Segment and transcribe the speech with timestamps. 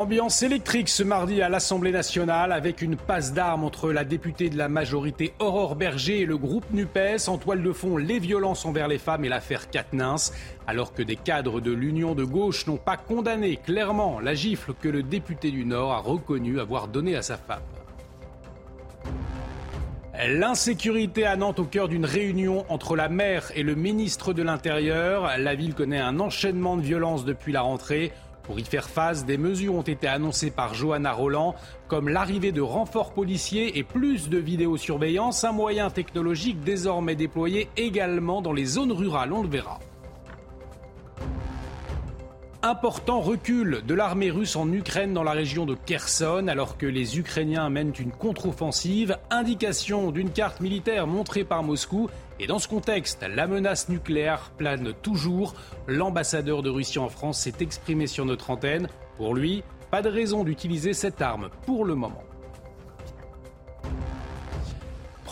[0.00, 4.56] Ambiance électrique ce mardi à l'Assemblée nationale avec une passe d'armes entre la députée de
[4.56, 7.28] la majorité Aurore Berger et le groupe NUPES.
[7.28, 10.32] En toile de fond, les violences envers les femmes et l'affaire Katnins.
[10.66, 14.88] Alors que des cadres de l'Union de gauche n'ont pas condamné clairement la gifle que
[14.88, 17.60] le député du Nord a reconnu avoir donnée à sa femme.
[20.28, 25.30] L'insécurité à Nantes au cœur d'une réunion entre la maire et le ministre de l'Intérieur.
[25.36, 28.12] La ville connaît un enchaînement de violences depuis la rentrée.
[28.50, 31.54] Pour y faire face, des mesures ont été annoncées par Johanna Roland,
[31.86, 38.42] comme l'arrivée de renforts policiers et plus de vidéosurveillance, un moyen technologique désormais déployé également
[38.42, 39.78] dans les zones rurales, on le verra.
[42.62, 47.18] Important recul de l'armée russe en Ukraine dans la région de Kherson alors que les
[47.18, 49.16] Ukrainiens mènent une contre-offensive.
[49.30, 52.10] Indication d'une carte militaire montrée par Moscou.
[52.38, 55.54] Et dans ce contexte, la menace nucléaire plane toujours.
[55.86, 58.88] L'ambassadeur de Russie en France s'est exprimé sur notre antenne.
[59.16, 62.22] Pour lui, pas de raison d'utiliser cette arme pour le moment.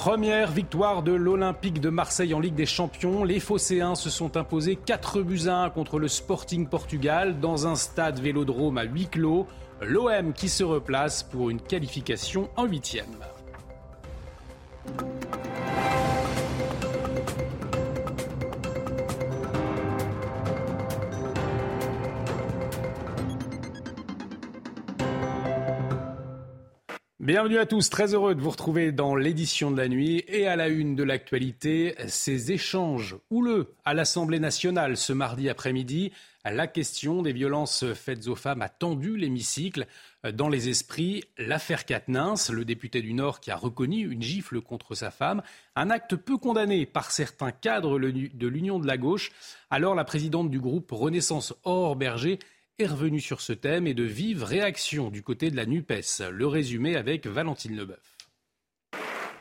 [0.01, 3.25] Première victoire de l'Olympique de Marseille en Ligue des Champions.
[3.25, 7.75] Les Phocéens se sont imposés 4 buts à 1 contre le Sporting Portugal dans un
[7.75, 9.49] stade vélodrome à huis clos.
[9.83, 13.07] L'OM qui se replace pour une qualification en huitième.
[27.29, 30.57] Bienvenue à tous, très heureux de vous retrouver dans l'édition de la nuit et à
[30.57, 36.11] la une de l'actualité, ces échanges houleux à l'Assemblée nationale ce mardi après-midi.
[36.47, 39.87] La question des violences faites aux femmes a tendu l'hémicycle.
[40.33, 44.95] Dans les esprits, l'affaire Katnins, le député du Nord qui a reconnu une gifle contre
[44.95, 45.43] sa femme,
[45.77, 49.33] un acte peu condamné par certains cadres de l'Union de la gauche.
[49.69, 52.39] Alors la présidente du groupe Renaissance Or Berger
[52.81, 56.23] est revenu sur ce thème et de vives réactions du côté de la NUPES.
[56.31, 57.99] Le résumé avec Valentine Leboeuf.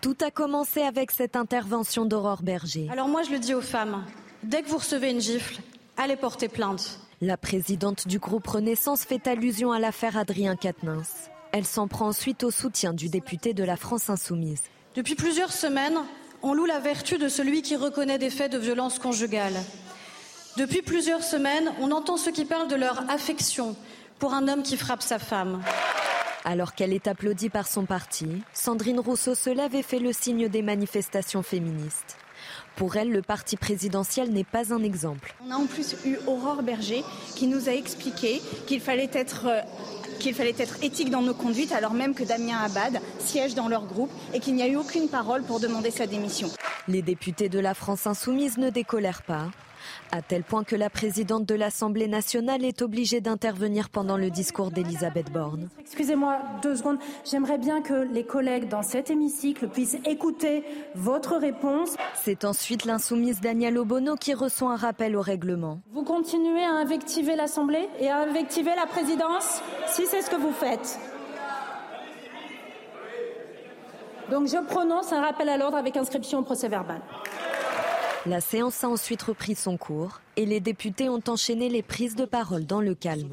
[0.01, 2.87] Tout a commencé avec cette intervention d'Aurore Berger.
[2.91, 4.03] Alors moi je le dis aux femmes,
[4.41, 5.61] dès que vous recevez une gifle,
[5.97, 6.99] allez porter plainte.
[7.21, 11.29] La présidente du groupe Renaissance fait allusion à l'affaire Adrien Quatennens.
[11.51, 14.63] Elle s'en prend ensuite au soutien du député de la France insoumise.
[14.95, 15.99] Depuis plusieurs semaines,
[16.41, 19.53] on loue la vertu de celui qui reconnaît des faits de violence conjugale.
[20.57, 23.75] Depuis plusieurs semaines, on entend ceux qui parlent de leur affection
[24.18, 25.62] pour un homme qui frappe sa femme.
[26.45, 30.50] Alors qu'elle est applaudie par son parti, Sandrine Rousseau se lève et fait le signe
[30.50, 32.18] des manifestations féministes.
[32.75, 35.35] Pour elle, le parti présidentiel n'est pas un exemple.
[35.45, 37.03] On a en plus eu Aurore Berger
[37.35, 39.62] qui nous a expliqué qu'il fallait être euh,
[40.19, 43.85] qu'il fallait être éthique dans nos conduites, alors même que Damien Abad siège dans leur
[43.85, 46.50] groupe et qu'il n'y a eu aucune parole pour demander sa démission.
[46.88, 49.51] Les députés de la France insoumise ne décolèrent pas
[50.11, 54.71] à tel point que la présidente de l'Assemblée nationale est obligée d'intervenir pendant le discours
[54.71, 55.69] d'Elisabeth Borne.
[55.79, 60.63] Excusez-moi deux secondes, j'aimerais bien que les collègues dans cet hémicycle puissent écouter
[60.95, 61.95] votre réponse.
[62.15, 65.79] C'est ensuite l'insoumise Danielle Obono qui reçoit un rappel au règlement.
[65.91, 70.51] Vous continuez à invectiver l'Assemblée et à invectiver la présidence si c'est ce que vous
[70.51, 70.99] faites.
[74.29, 77.01] Donc je prononce un rappel à l'ordre avec inscription au procès verbal.
[78.27, 82.25] La séance a ensuite repris son cours et les députés ont enchaîné les prises de
[82.25, 83.29] parole dans le calme.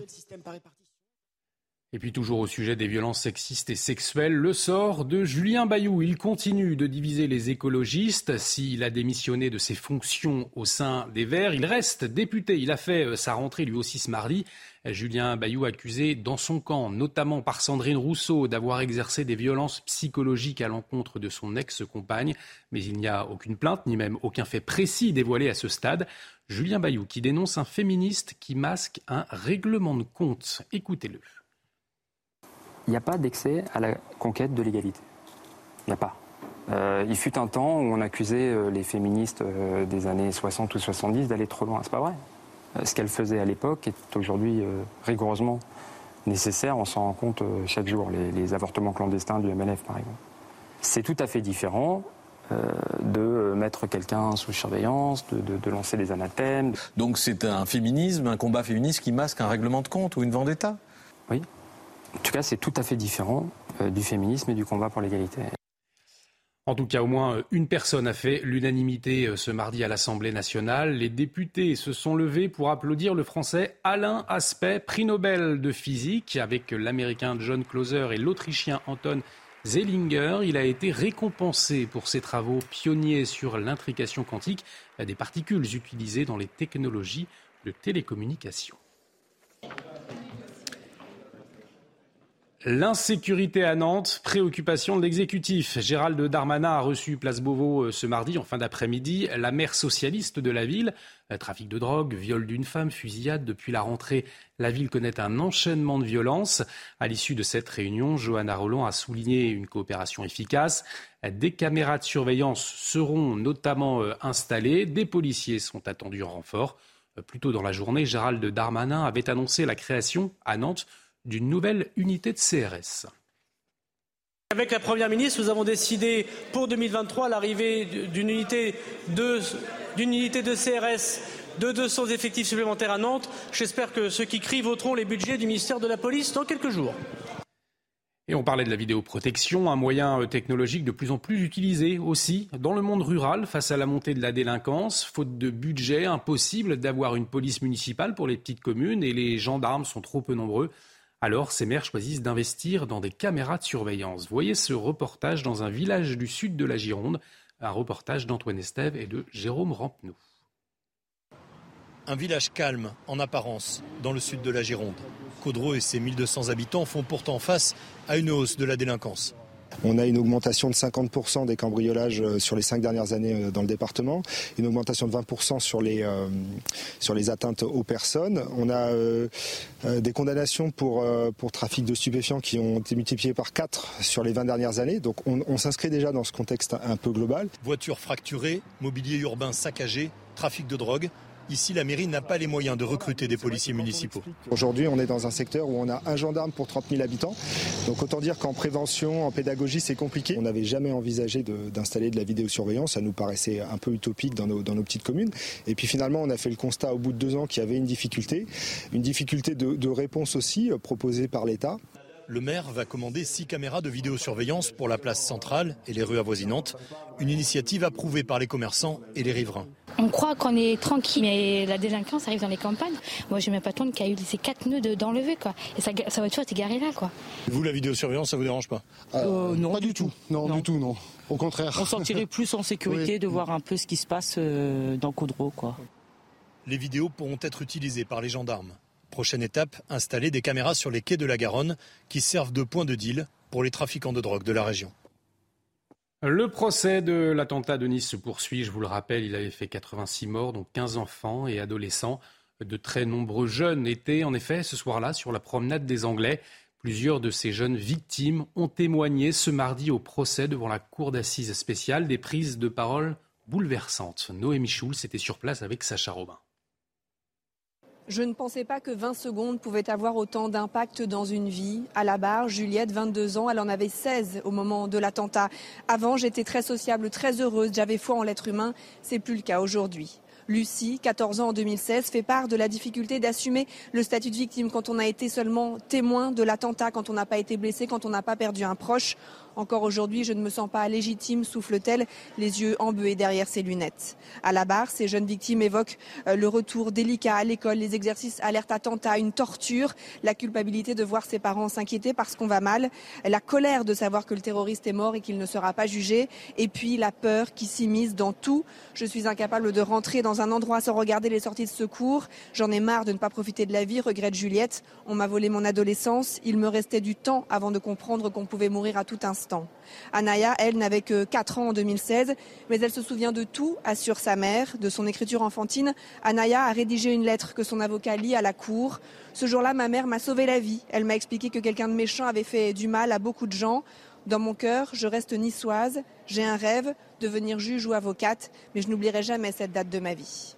[1.94, 6.02] Et puis toujours au sujet des violences sexistes et sexuelles, le sort de Julien Bayou.
[6.02, 8.36] Il continue de diviser les écologistes.
[8.36, 12.58] S'il a démissionné de ses fonctions au sein des Verts, il reste député.
[12.58, 14.44] Il a fait euh, sa rentrée lui aussi ce mardi.
[14.84, 20.62] Julien Bayou accusé dans son camp, notamment par Sandrine Rousseau, d'avoir exercé des violences psychologiques
[20.62, 22.34] à l'encontre de son ex-compagne.
[22.72, 26.08] Mais il n'y a aucune plainte, ni même aucun fait précis dévoilé à ce stade.
[26.48, 30.62] Julien Bayou qui dénonce un féministe qui masque un règlement de compte.
[30.72, 31.20] Écoutez-le
[32.86, 35.00] il n'y a pas d'excès à la conquête de l'égalité.
[35.86, 36.14] Il n'y a pas.
[36.70, 40.74] Euh, il fut un temps où on accusait euh, les féministes euh, des années 60
[40.74, 41.80] ou 70 d'aller trop loin.
[41.82, 42.12] C'est pas vrai.
[42.84, 44.62] ce qu'elles faisaient à l'époque est aujourd'hui
[45.04, 45.60] rigoureusement
[46.26, 46.78] nécessaire.
[46.78, 48.10] On s'en rend compte chaque jour.
[48.10, 50.16] Les, les, avortements clandestins du MLF, par exemple.
[50.80, 52.02] C'est tout à fait différent
[53.00, 56.74] de mettre quelqu'un sous surveillance, de, lancer des anathèmes.
[56.96, 60.30] Donc c'est un féminisme, un combat féministe qui masque un règlement de compte ou une
[60.30, 60.76] vendetta?
[61.30, 61.40] Oui.
[62.14, 63.48] En tout cas, c'est tout à fait différent
[63.80, 65.42] du féminisme et du combat pour l'égalité.
[66.66, 70.32] En tout cas, au moins une personne a fait l'unanimité euh, ce mardi à l'Assemblée
[70.32, 70.94] nationale.
[70.94, 76.36] Les députés se sont levés pour applaudir le Français Alain Aspect, prix Nobel de physique,
[76.36, 79.20] avec l'Américain John Clauser et l'Autrichien Anton
[79.66, 80.38] Zellinger.
[80.44, 84.64] Il a été récompensé pour ses travaux pionniers sur l'intrication quantique
[84.98, 87.26] des particules utilisées dans les technologies
[87.66, 88.76] de télécommunication.
[92.66, 95.78] L'insécurité à Nantes, préoccupation de l'exécutif.
[95.80, 100.40] Gérald Darmanin a reçu Place Beauvau euh, ce mardi, en fin d'après-midi, la maire socialiste
[100.40, 100.94] de la ville.
[101.30, 103.44] Euh, trafic de drogue, viol d'une femme, fusillade.
[103.44, 104.24] Depuis la rentrée,
[104.58, 106.62] la ville connaît un enchaînement de violences.
[107.00, 110.86] À l'issue de cette réunion, Johanna Roland a souligné une coopération efficace.
[111.22, 114.86] Des caméras de surveillance seront notamment euh, installées.
[114.86, 116.78] Des policiers sont attendus en renfort.
[117.26, 120.86] Plus tôt dans la journée, Gérald Darmanin avait annoncé la création à Nantes
[121.24, 123.06] d'une nouvelle unité de CRS.
[124.50, 128.74] Avec la Première ministre, nous avons décidé pour 2023 l'arrivée d'une unité,
[129.08, 129.40] de,
[129.98, 131.20] unité de CRS
[131.58, 133.28] de 200 effectifs supplémentaires à Nantes.
[133.52, 136.70] J'espère que ceux qui crient voteront les budgets du ministère de la Police dans quelques
[136.70, 136.94] jours.
[138.26, 141.98] Et on parlait de la vidéoprotection, un moyen euh, technologique de plus en plus utilisé
[141.98, 145.04] aussi dans le monde rural face à la montée de la délinquance.
[145.04, 149.84] Faute de budget, impossible d'avoir une police municipale pour les petites communes et les gendarmes
[149.84, 150.70] sont trop peu nombreux.
[151.20, 154.28] Alors, ces maires choisissent d'investir dans des caméras de surveillance.
[154.28, 157.20] Voyez ce reportage dans un village du sud de la Gironde,
[157.60, 160.14] un reportage d'Antoine Estève et de Jérôme Rampenou.
[162.06, 164.94] Un village calme en apparence dans le sud de la Gironde.
[165.42, 167.74] Caudreau et ses 1200 habitants font pourtant face
[168.08, 169.34] à une hausse de la délinquance.
[169.82, 173.50] On a une augmentation de 50% des cambriolages euh, sur les cinq dernières années euh,
[173.50, 174.22] dans le département,
[174.58, 176.28] une augmentation de 20% sur les, euh,
[177.00, 178.42] sur les atteintes aux personnes.
[178.56, 178.90] On a
[179.84, 181.04] des condamnations pour,
[181.52, 185.00] trafic de stupéfiants qui ont été multipliées par 4 sur les 20 dernières années.
[185.00, 187.48] Donc on, on s'inscrit déjà dans ce contexte un peu global.
[187.62, 191.10] Voitures fracturées, mobilier urbain saccagé, trafic de drogue.
[191.50, 194.22] Ici, la mairie n'a pas les moyens de recruter des policiers municipaux.
[194.50, 197.36] Aujourd'hui, on est dans un secteur où on a un gendarme pour 30 000 habitants.
[197.86, 200.36] Donc autant dire qu'en prévention, en pédagogie, c'est compliqué.
[200.38, 202.92] On n'avait jamais envisagé d'installer de, la vidéosurveillance.
[202.92, 205.30] Ça nous paraissait un peu utopique dans nos, petites communes.
[205.66, 207.66] Et puis finalement, on a fait le constat au bout de deux ans qu'il y
[207.66, 208.46] avait une difficulté.
[208.92, 211.76] Une difficulté de, de réponse aussi euh, proposée par l'État
[212.26, 216.18] le maire va commander six caméras de vidéosurveillance pour la place centrale et les rues
[216.18, 216.76] avoisinantes,
[217.18, 219.66] une initiative approuvée par les commerçants et les riverains.
[219.98, 222.94] On croit qu'on est tranquille, mais la délinquance arrive dans les campagnes.
[223.30, 225.54] Moi, j'ai ma patronne qui a eu ces quatre nœuds d'enlever, quoi.
[225.78, 227.10] Et sa, voiture était garée là, quoi.
[227.48, 228.82] Vous, la vidéosurveillance, ça vous dérange pas?
[229.14, 230.10] Euh, Non, pas du tout.
[230.30, 230.96] Non, du tout, non.
[231.30, 231.76] Au contraire.
[231.80, 235.12] On sentirait plus en sécurité de voir un peu ce qui se passe euh, dans
[235.12, 235.76] Caudreau, quoi.
[236.66, 238.72] Les vidéos pourront être utilisées par les gendarmes.
[239.10, 241.76] Prochaine étape, installer des caméras sur les quais de la Garonne
[242.08, 244.90] qui servent de point de deal pour les trafiquants de drogue de la région.
[246.26, 248.64] Le procès de l'attentat de Nice se poursuit.
[248.64, 252.18] Je vous le rappelle, il avait fait 86 morts, dont 15 enfants et adolescents.
[252.64, 256.40] De très nombreux jeunes étaient en effet ce soir-là sur la promenade des Anglais.
[256.78, 261.52] Plusieurs de ces jeunes victimes ont témoigné ce mardi au procès devant la cour d'assises
[261.52, 264.30] spéciale des prises de parole bouleversantes.
[264.32, 266.38] Noémie Schulz était sur place avec Sacha Robin.
[268.06, 271.84] Je ne pensais pas que 20 secondes pouvaient avoir autant d'impact dans une vie.
[271.94, 275.48] À la barre, Juliette, 22 ans, elle en avait 16 au moment de l'attentat.
[275.88, 278.74] Avant, j'étais très sociable, très heureuse, j'avais foi en l'être humain.
[279.00, 280.20] C'est plus le cas aujourd'hui.
[280.48, 284.70] Lucie, 14 ans en 2016, fait part de la difficulté d'assumer le statut de victime
[284.70, 288.04] quand on a été seulement témoin de l'attentat, quand on n'a pas été blessé, quand
[288.04, 289.16] on n'a pas perdu un proche.
[289.56, 292.06] Encore aujourd'hui, je ne me sens pas légitime, souffle-t-elle,
[292.38, 294.16] les yeux embués derrière ses lunettes.
[294.42, 298.40] À la barre, ces jeunes victimes évoquent euh, le retour délicat à l'école, les exercices
[298.42, 299.94] alerte attentat, une torture,
[300.24, 302.90] la culpabilité de voir ses parents s'inquiéter parce qu'on va mal,
[303.24, 306.28] la colère de savoir que le terroriste est mort et qu'il ne sera pas jugé,
[306.58, 308.64] et puis la peur qui s'immisce dans tout.
[308.94, 312.26] Je suis incapable de rentrer dans un endroit sans regarder les sorties de secours.
[312.52, 314.82] J'en ai marre de ne pas profiter de la vie, regrette Juliette.
[315.06, 316.40] On m'a volé mon adolescence.
[316.44, 319.43] Il me restait du temps avant de comprendre qu'on pouvait mourir à tout instant.
[320.12, 322.34] Anaya, elle, n'avait que 4 ans en 2016,
[322.70, 325.94] mais elle se souvient de tout, assure sa mère, de son écriture enfantine.
[326.22, 329.00] Anaya a rédigé une lettre que son avocat lit à la cour.
[329.32, 330.84] Ce jour-là, ma mère m'a sauvé la vie.
[330.90, 333.84] Elle m'a expliqué que quelqu'un de méchant avait fait du mal à beaucoup de gens.
[334.26, 336.02] Dans mon cœur, je reste niçoise.
[336.26, 340.14] J'ai un rêve, devenir juge ou avocate, mais je n'oublierai jamais cette date de ma
[340.14, 340.56] vie.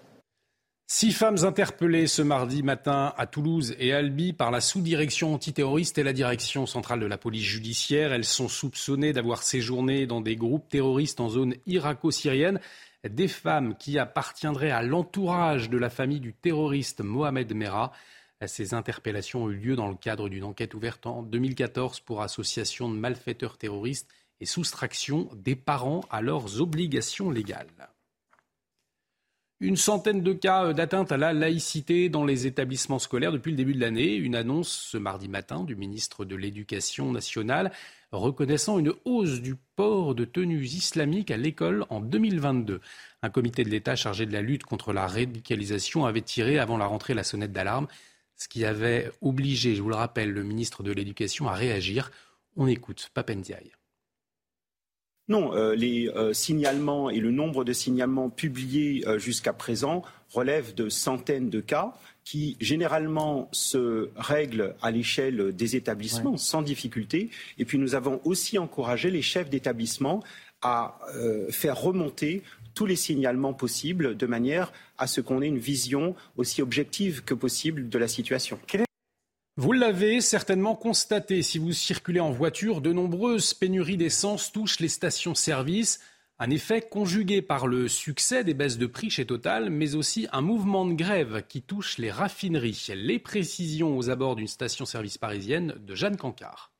[0.88, 6.04] Six femmes interpellées ce mardi matin à Toulouse et Albi par la sous-direction antiterroriste et
[6.04, 8.12] la direction centrale de la police judiciaire.
[8.12, 12.60] Elles sont soupçonnées d'avoir séjourné dans des groupes terroristes en zone irako-syrienne.
[13.02, 17.90] Des femmes qui appartiendraient à l'entourage de la famille du terroriste Mohamed Merah.
[18.46, 22.88] Ces interpellations ont eu lieu dans le cadre d'une enquête ouverte en 2014 pour association
[22.88, 24.08] de malfaiteurs terroristes
[24.40, 27.88] et soustraction des parents à leurs obligations légales.
[29.58, 33.72] Une centaine de cas d'atteinte à la laïcité dans les établissements scolaires depuis le début
[33.72, 34.14] de l'année.
[34.14, 37.72] Une annonce ce mardi matin du ministre de l'Éducation nationale
[38.12, 42.82] reconnaissant une hausse du port de tenues islamiques à l'école en 2022.
[43.22, 46.86] Un comité de l'État chargé de la lutte contre la radicalisation avait tiré avant la
[46.86, 47.88] rentrée la sonnette d'alarme,
[48.36, 52.10] ce qui avait obligé, je vous le rappelle, le ministre de l'Éducation à réagir.
[52.56, 53.72] On écoute Papendiaï.
[55.28, 60.74] Non, euh, les euh, signalements et le nombre de signalements publiés euh, jusqu'à présent relèvent
[60.74, 67.30] de centaines de cas qui généralement se règlent à l'échelle des établissements sans difficulté.
[67.58, 70.22] Et puis nous avons aussi encouragé les chefs d'établissement
[70.60, 70.98] à
[71.50, 72.42] faire remonter
[72.74, 77.34] tous les signalements possibles de manière à ce qu'on ait une vision aussi objective que
[77.34, 78.58] possible de la situation.
[79.58, 84.88] Vous l'avez certainement constaté si vous circulez en voiture, de nombreuses pénuries d'essence touchent les
[84.88, 85.98] stations-service.
[86.38, 90.42] Un effet conjugué par le succès des baisses de prix chez Total, mais aussi un
[90.42, 92.88] mouvement de grève qui touche les raffineries.
[92.94, 96.75] Les précisions aux abords d'une station-service parisienne de Jeanne Cancard.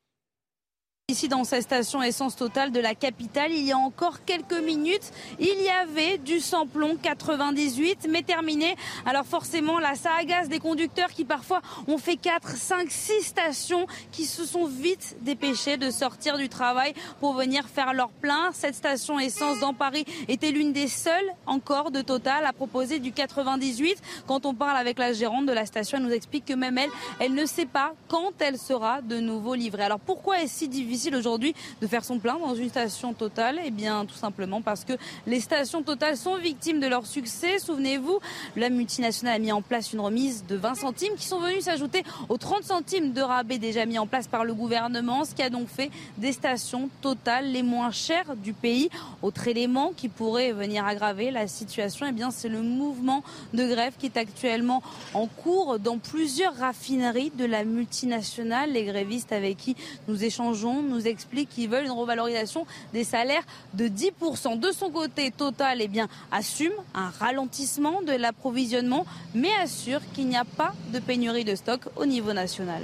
[1.09, 5.13] Ici, dans cette station essence totale de la capitale, il y a encore quelques minutes,
[5.39, 8.75] il y avait du samplon 98, mais terminé.
[9.05, 13.87] Alors forcément, là, ça agace des conducteurs qui parfois ont fait 4, 5, 6 stations,
[14.11, 18.51] qui se sont vite dépêchés de sortir du travail pour venir faire leur plein.
[18.53, 23.13] Cette station essence dans Paris était l'une des seules encore de Total à proposer du
[23.13, 24.03] 98.
[24.27, 26.91] Quand on parle avec la gérante de la station, elle nous explique que même elle,
[27.21, 29.85] elle ne sait pas quand elle sera de nouveau livrée.
[29.85, 33.61] Alors pourquoi est-ce si difficile difficile aujourd'hui de faire son plein dans une station totale
[33.67, 34.95] Eh bien, tout simplement parce que
[35.27, 37.59] les stations totales sont victimes de leur succès.
[37.59, 38.19] Souvenez-vous,
[38.57, 42.03] la multinationale a mis en place une remise de 20 centimes qui sont venus s'ajouter
[42.31, 45.51] aux 30 centimes de rabais déjà mis en place par le gouvernement, ce qui a
[45.51, 48.89] donc fait des stations totales les moins chères du pays.
[49.21, 53.23] Autre élément qui pourrait venir aggraver la situation, eh bien, c'est le mouvement
[53.53, 58.73] de grève qui est actuellement en cours dans plusieurs raffineries de la multinationale.
[58.73, 59.77] Les grévistes avec qui
[60.09, 64.59] nous échangeons nous explique qu'ils veulent une revalorisation des salaires de 10%.
[64.59, 70.37] De son côté, Total eh bien, assume un ralentissement de l'approvisionnement, mais assure qu'il n'y
[70.37, 72.83] a pas de pénurie de stock au niveau national.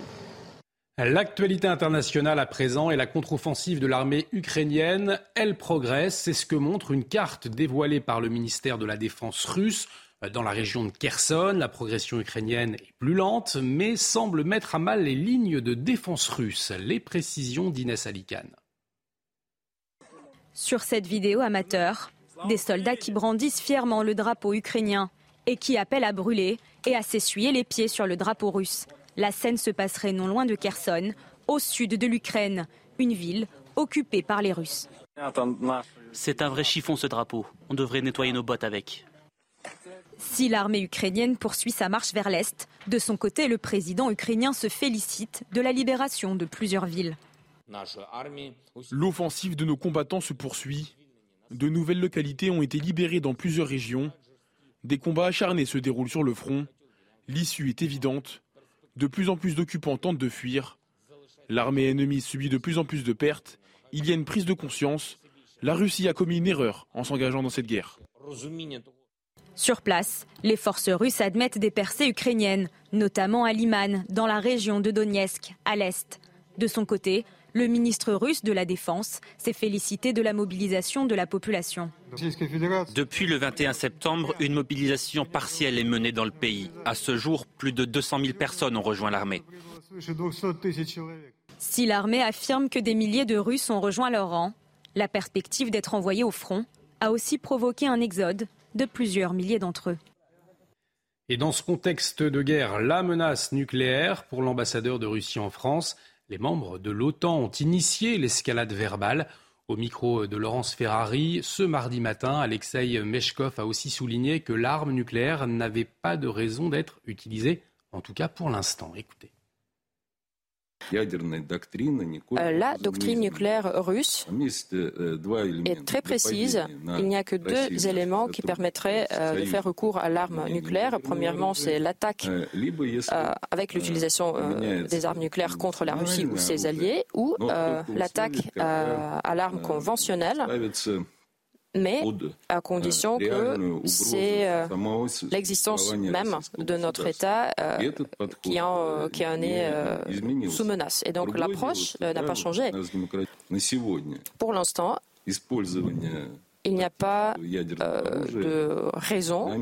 [0.99, 5.19] L'actualité internationale à présent est la contre-offensive de l'armée ukrainienne.
[5.35, 9.47] Elle progresse, c'est ce que montre une carte dévoilée par le ministère de la Défense
[9.47, 9.89] russe.
[10.31, 14.79] Dans la région de Kherson, la progression ukrainienne est plus lente, mais semble mettre à
[14.79, 16.71] mal les lignes de défense russes.
[16.79, 18.45] Les précisions d'Inès Alikan.
[20.55, 22.13] Sur cette vidéo amateur,
[22.47, 25.11] des soldats qui brandissent fièrement le drapeau ukrainien
[25.47, 28.87] et qui appellent à brûler et à s'essuyer les pieds sur le drapeau russe.
[29.17, 31.13] La scène se passerait non loin de Kherson,
[31.49, 34.89] au sud de l'Ukraine, une ville occupée par les Russes.
[36.13, 37.45] C'est un vrai chiffon ce drapeau.
[37.69, 39.05] On devrait nettoyer nos bottes avec.
[40.19, 44.69] Si l'armée ukrainienne poursuit sa marche vers l'Est, de son côté, le président ukrainien se
[44.69, 47.17] félicite de la libération de plusieurs villes.
[48.91, 50.97] L'offensive de nos combattants se poursuit.
[51.51, 54.13] De nouvelles localités ont été libérées dans plusieurs régions.
[54.85, 56.67] Des combats acharnés se déroulent sur le front.
[57.29, 58.43] L'issue est évidente.
[58.97, 60.79] De plus en plus d'occupants tentent de fuir.
[61.49, 63.59] L'armée ennemie subit de plus en plus de pertes.
[63.93, 65.19] Il y a une prise de conscience.
[65.61, 67.99] La Russie a commis une erreur en s'engageant dans cette guerre.
[69.55, 74.81] Sur place, les forces russes admettent des percées ukrainiennes, notamment à Liman, dans la région
[74.81, 76.21] de Donetsk, à l'est.
[76.59, 81.15] De son côté, le ministre russe de la Défense s'est félicité de la mobilisation de
[81.15, 81.91] la population.
[82.95, 86.71] Depuis le 21 septembre, une mobilisation partielle est menée dans le pays.
[86.87, 89.43] À ce jour, plus de 200 000 personnes ont rejoint l'armée.
[91.59, 94.55] Si l'armée affirme que des milliers de Russes ont rejoint leur rang,
[94.95, 96.65] la perspective d'être envoyés au front
[97.01, 99.99] a aussi provoqué un exode de plusieurs milliers d'entre eux.
[101.29, 105.97] Et dans ce contexte de guerre, la menace nucléaire pour l'ambassadeur de Russie en France,
[106.29, 109.29] les membres de l'OTAN ont initié l'escalade verbale.
[109.69, 114.93] Au micro de Laurence Ferrari, ce mardi matin, Alexei Meshkov a aussi souligné que l'arme
[114.93, 117.63] nucléaire n'avait pas de raison d'être utilisée,
[117.93, 118.93] en tout cas pour l'instant.
[118.95, 119.32] Écoutez.
[120.95, 124.27] Euh, la doctrine nucléaire russe
[125.65, 126.65] est très précise.
[126.99, 130.99] Il n'y a que deux éléments qui permettraient euh, de faire recours à l'arme nucléaire.
[131.03, 132.29] Premièrement, c'est l'attaque
[133.51, 134.35] avec l'utilisation
[134.89, 137.37] des armes nucléaires contre la Russie ou ses alliés, ou
[137.95, 140.47] l'attaque à l'arme conventionnelle
[141.75, 142.03] mais
[142.49, 144.67] à condition que c'est euh,
[145.31, 147.93] l'existence même de notre État euh,
[148.43, 151.03] qui, en, qui en est euh, sous menace.
[151.07, 152.71] Et donc l'approche n'a pas changé.
[154.39, 159.61] Pour l'instant, il n'y a pas de raison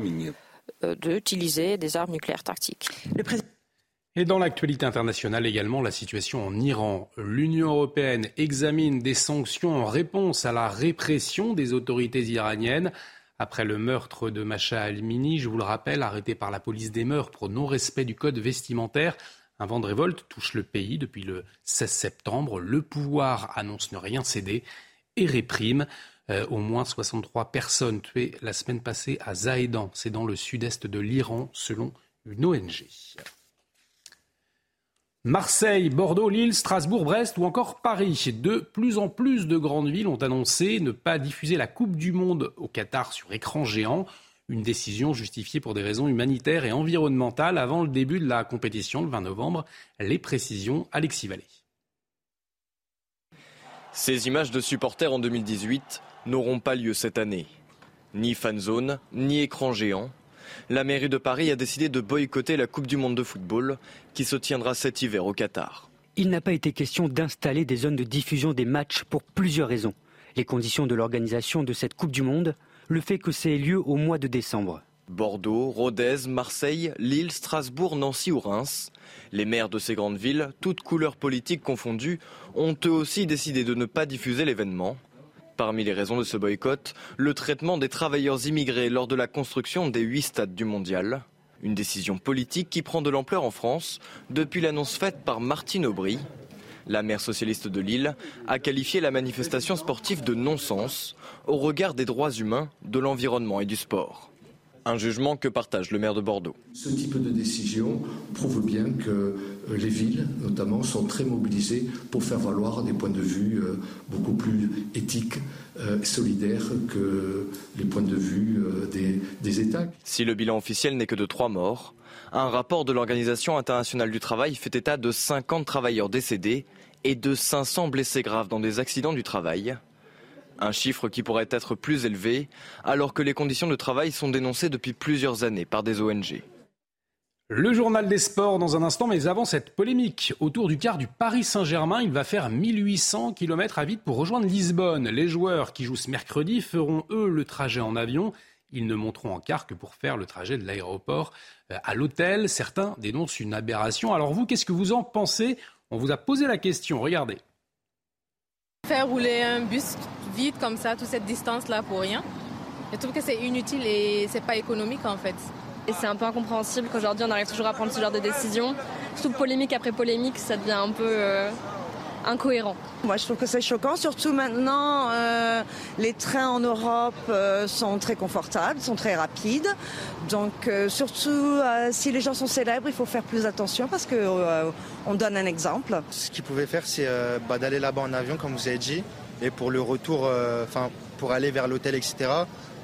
[1.01, 2.89] d'utiliser des armes nucléaires tactiques.
[4.17, 7.09] Et dans l'actualité internationale également, la situation en Iran.
[7.15, 12.91] L'Union européenne examine des sanctions en réponse à la répression des autorités iraniennes.
[13.39, 17.05] Après le meurtre de Macha Almini, je vous le rappelle, arrêté par la police des
[17.05, 19.15] mœurs pour non-respect du code vestimentaire,
[19.59, 22.59] un vent de révolte touche le pays depuis le 16 septembre.
[22.59, 24.63] Le pouvoir annonce ne rien céder
[25.15, 25.87] et réprime.
[26.29, 30.85] Euh, au moins 63 personnes tuées la semaine passée à Zahedan, c'est dans le sud-est
[30.85, 31.93] de l'Iran, selon
[32.25, 32.87] une ONG.
[35.23, 38.33] Marseille, Bordeaux, Lille, Strasbourg, Brest ou encore Paris.
[38.33, 42.11] De plus en plus de grandes villes ont annoncé ne pas diffuser la Coupe du
[42.11, 44.07] Monde au Qatar sur écran géant.
[44.49, 49.03] Une décision justifiée pour des raisons humanitaires et environnementales avant le début de la compétition
[49.03, 49.65] le 20 novembre.
[49.99, 51.45] Les précisions, Alexis Vallée.
[53.93, 57.45] Ces images de supporters en 2018 n'auront pas lieu cette année.
[58.15, 60.09] Ni fan zone, ni écran géant,
[60.69, 63.77] la mairie de Paris a décidé de boycotter la Coupe du Monde de football
[64.13, 65.89] qui se tiendra cet hiver au Qatar.
[66.17, 69.93] Il n'a pas été question d'installer des zones de diffusion des matchs pour plusieurs raisons.
[70.35, 72.55] Les conditions de l'organisation de cette Coupe du Monde,
[72.87, 74.81] le fait que c'est lieu au mois de décembre.
[75.11, 78.91] Bordeaux, Rodez, Marseille, Lille, Strasbourg, Nancy ou Reims.
[79.31, 82.19] Les maires de ces grandes villes, toutes couleurs politiques confondues,
[82.55, 84.97] ont eux aussi décidé de ne pas diffuser l'événement.
[85.57, 89.89] Parmi les raisons de ce boycott, le traitement des travailleurs immigrés lors de la construction
[89.89, 91.23] des huit stades du mondial.
[91.61, 96.17] Une décision politique qui prend de l'ampleur en France depuis l'annonce faite par Martine Aubry.
[96.87, 98.15] La maire socialiste de Lille
[98.47, 101.15] a qualifié la manifestation sportive de non-sens
[101.45, 104.30] au regard des droits humains, de l'environnement et du sport.
[104.85, 106.55] Un jugement que partage le maire de Bordeaux.
[106.73, 108.01] Ce type de décision
[108.33, 113.09] prouve bien que euh, les villes, notamment, sont très mobilisées pour faire valoir des points
[113.09, 115.37] de vue euh, beaucoup plus éthiques,
[115.79, 119.87] euh, solidaires que les points de vue des, des États.
[120.03, 121.93] Si le bilan officiel n'est que de trois morts,
[122.31, 126.65] un rapport de l'Organisation internationale du travail fait état de 50 travailleurs décédés
[127.03, 129.77] et de 500 blessés graves dans des accidents du travail.
[130.61, 132.47] Un chiffre qui pourrait être plus élevé
[132.83, 136.43] alors que les conditions de travail sont dénoncées depuis plusieurs années par des ONG.
[137.49, 141.07] Le journal des sports dans un instant, mais avant cette polémique autour du quart du
[141.07, 145.09] Paris Saint-Germain, il va faire 1800 km à vide pour rejoindre Lisbonne.
[145.09, 148.31] Les joueurs qui jouent ce mercredi feront eux le trajet en avion.
[148.71, 151.33] Ils ne monteront en quart que pour faire le trajet de l'aéroport
[151.73, 152.47] euh, à l'hôtel.
[152.47, 154.13] Certains dénoncent une aberration.
[154.13, 155.57] Alors vous, qu'est-ce que vous en pensez?
[155.89, 157.01] On vous a posé la question.
[157.01, 157.39] Regardez.
[158.87, 159.97] Faire rouler un bus
[160.35, 162.23] vide comme ça, toute cette distance-là pour rien,
[162.91, 165.35] je trouve que c'est inutile et c'est pas économique en fait.
[165.87, 168.75] Et c'est un peu incompréhensible qu'aujourd'hui on arrive toujours à prendre ce genre de décision.
[169.15, 171.49] Surtout polémique après polémique, ça devient un peu euh,
[172.25, 172.75] incohérent.
[173.03, 175.63] Moi, je trouve que c'est choquant, surtout maintenant, euh,
[175.97, 179.67] les trains en Europe euh, sont très confortables, sont très rapides.
[180.29, 181.59] Donc, euh, surtout
[181.91, 186.01] si les gens sont célèbres, il faut faire plus attention parce qu'on donne un exemple.
[186.11, 187.07] Ce qu'ils pouvaient faire, c'est
[187.47, 189.03] bah, d'aller là-bas en avion, comme vous avez dit,
[189.41, 190.29] et pour le retour,
[190.63, 192.29] enfin, pour aller vers l'hôtel, etc.,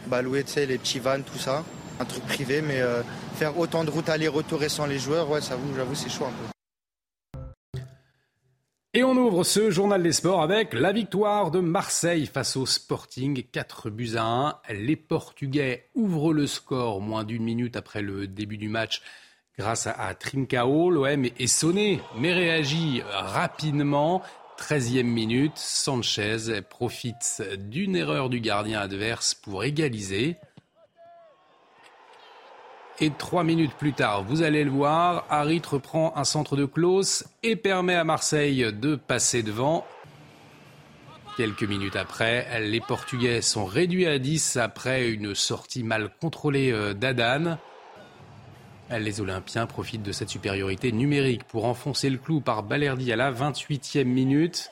[0.08, 1.64] bah, louer les petits vannes, tout ça.
[2.00, 2.82] Un truc privé, mais
[3.36, 6.58] faire autant de routes aller-retour et sans les joueurs, ouais, j'avoue, c'est chaud un peu.
[8.98, 13.44] Et on ouvre ce journal des sports avec la victoire de Marseille face au Sporting,
[13.44, 14.60] 4 buts à 1.
[14.74, 19.04] Les Portugais ouvrent le score moins d'une minute après le début du match
[19.56, 20.90] grâce à, Trincao.
[20.90, 24.24] L'OM est sonné mais réagit rapidement.
[24.58, 30.38] 13e minute, Sanchez profite d'une erreur du gardien adverse pour égaliser.
[33.00, 37.26] Et trois minutes plus tard, vous allez le voir, Harit reprend un centre de close
[37.44, 39.86] et permet à Marseille de passer devant.
[41.38, 46.96] Quelques minutes après, les Portugais sont réduits à 10 après une sortie mal contrôlée euh,
[46.96, 47.60] d'Adan.
[48.90, 53.32] Les Olympiens profitent de cette supériorité numérique pour enfoncer le clou par Balerdi à la
[53.32, 54.72] 28e minute.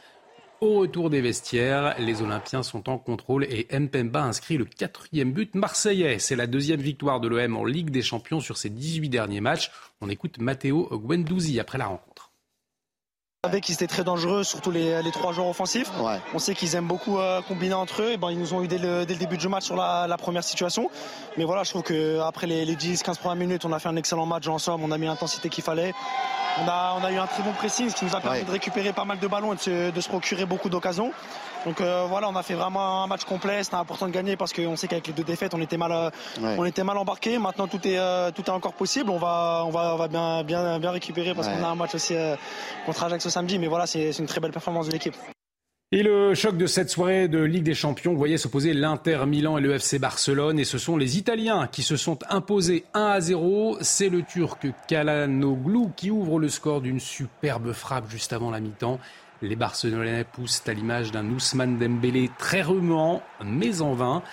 [0.61, 5.53] Au retour des vestiaires, les Olympiens sont en contrôle et Mpemba inscrit le quatrième but
[5.53, 6.17] marseillais.
[6.19, 9.69] C'est la deuxième victoire de l'OM en Ligue des Champions sur ses 18 derniers matchs.
[9.99, 12.24] On écoute Matteo Guendouzi après la rencontre.
[13.45, 15.91] On savait qu'ils étaient très dangereux, surtout les, trois joueurs offensifs.
[16.33, 18.13] On sait qu'ils aiment beaucoup euh, combiner entre eux.
[18.13, 20.89] Et ben, ils nous ont eu dès le, début du match sur la, première situation.
[21.37, 24.25] Mais voilà, je trouve qu'après les, les 10-15 premières minutes, on a fait un excellent
[24.25, 24.83] match ensemble.
[24.83, 25.93] On a mis l'intensité qu'il fallait.
[26.57, 28.51] On a, on a eu un très bon pressing, ce qui nous a permis de
[28.51, 29.55] récupérer pas mal de ballons et
[29.91, 31.11] de se, procurer beaucoup d'occasions.
[31.65, 33.63] Donc euh, voilà, on a fait vraiment un match complet.
[33.63, 36.09] C'était important de gagner parce qu'on sait qu'avec les deux défaites, on était mal, euh,
[36.57, 37.37] on était mal embarqué.
[37.39, 39.09] Maintenant, tout est, euh, tout est encore possible.
[39.09, 41.95] On va, on va, on va bien, bien, bien récupérer parce qu'on a un match
[41.95, 42.15] aussi
[42.85, 43.59] contre Ajax ce samedi.
[43.59, 45.15] Mais voilà, c'est une très belle performance de l'équipe.
[45.91, 49.61] Et le choc de cette soirée de Ligue des Champions, voyez s'opposer l'Inter Milan et
[49.61, 50.57] le FC Barcelone.
[50.57, 53.77] Et ce sont les Italiens qui se sont imposés 1 à 0.
[53.81, 58.99] C'est le Turc Kalanoglu qui ouvre le score d'une superbe frappe juste avant la mi-temps.
[59.43, 64.23] Les Barcelonais poussent à l'image d'un Ousmane Dembélé très remuant, mais en vain.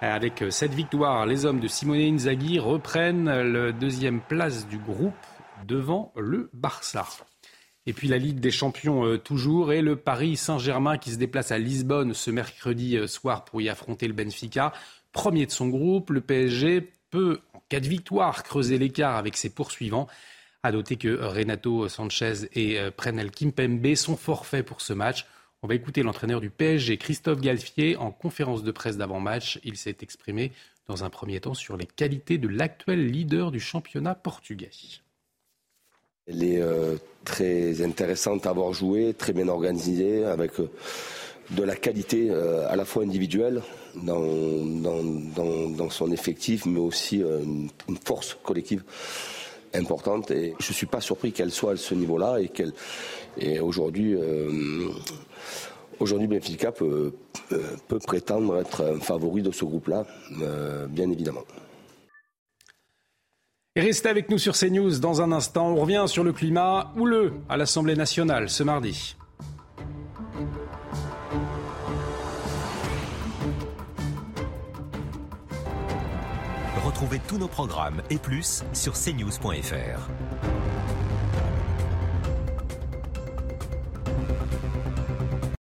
[0.00, 5.12] Avec cette victoire, les hommes de Simone Inzaghi reprennent la deuxième place du groupe
[5.68, 7.04] devant le Barça.
[7.86, 11.50] Et puis la Ligue des Champions euh, toujours et le Paris Saint-Germain qui se déplace
[11.50, 14.72] à Lisbonne ce mercredi euh, soir pour y affronter le Benfica.
[15.10, 19.50] Premier de son groupe, le PSG peut, en cas de victoire, creuser l'écart avec ses
[19.50, 20.06] poursuivants.
[20.62, 25.26] À noter que Renato Sanchez et euh, Prenel Kimpembe sont forfaits pour ce match.
[25.62, 29.58] On va écouter l'entraîneur du PSG, Christophe Galfier, en conférence de presse d'avant-match.
[29.64, 30.52] Il s'est exprimé
[30.86, 34.70] dans un premier temps sur les qualités de l'actuel leader du championnat portugais.
[36.32, 40.70] Elle est euh, très intéressante à avoir joué, très bien organisée, avec euh,
[41.50, 43.60] de la qualité euh, à la fois individuelle
[43.94, 44.20] dans,
[45.90, 47.68] son effectif, mais aussi une,
[48.04, 48.82] force collective
[49.74, 50.30] importante.
[50.30, 52.72] Et je ne suis pas surpris qu'elle soit à ce niveau-là et qu'elle
[53.38, 54.16] et aujourd'hui.
[56.00, 57.12] Aujourd'hui, Benfica peut,
[57.88, 60.06] peut, prétendre être un favori de ce groupe-là,
[60.88, 61.44] bien évidemment.
[63.74, 65.68] Restez avec nous sur CNews dans un instant.
[65.68, 69.16] On revient sur le climat houleux à l'Assemblée nationale ce mardi.
[76.84, 80.10] Retrouvez tous nos programmes et plus sur cnews.fr.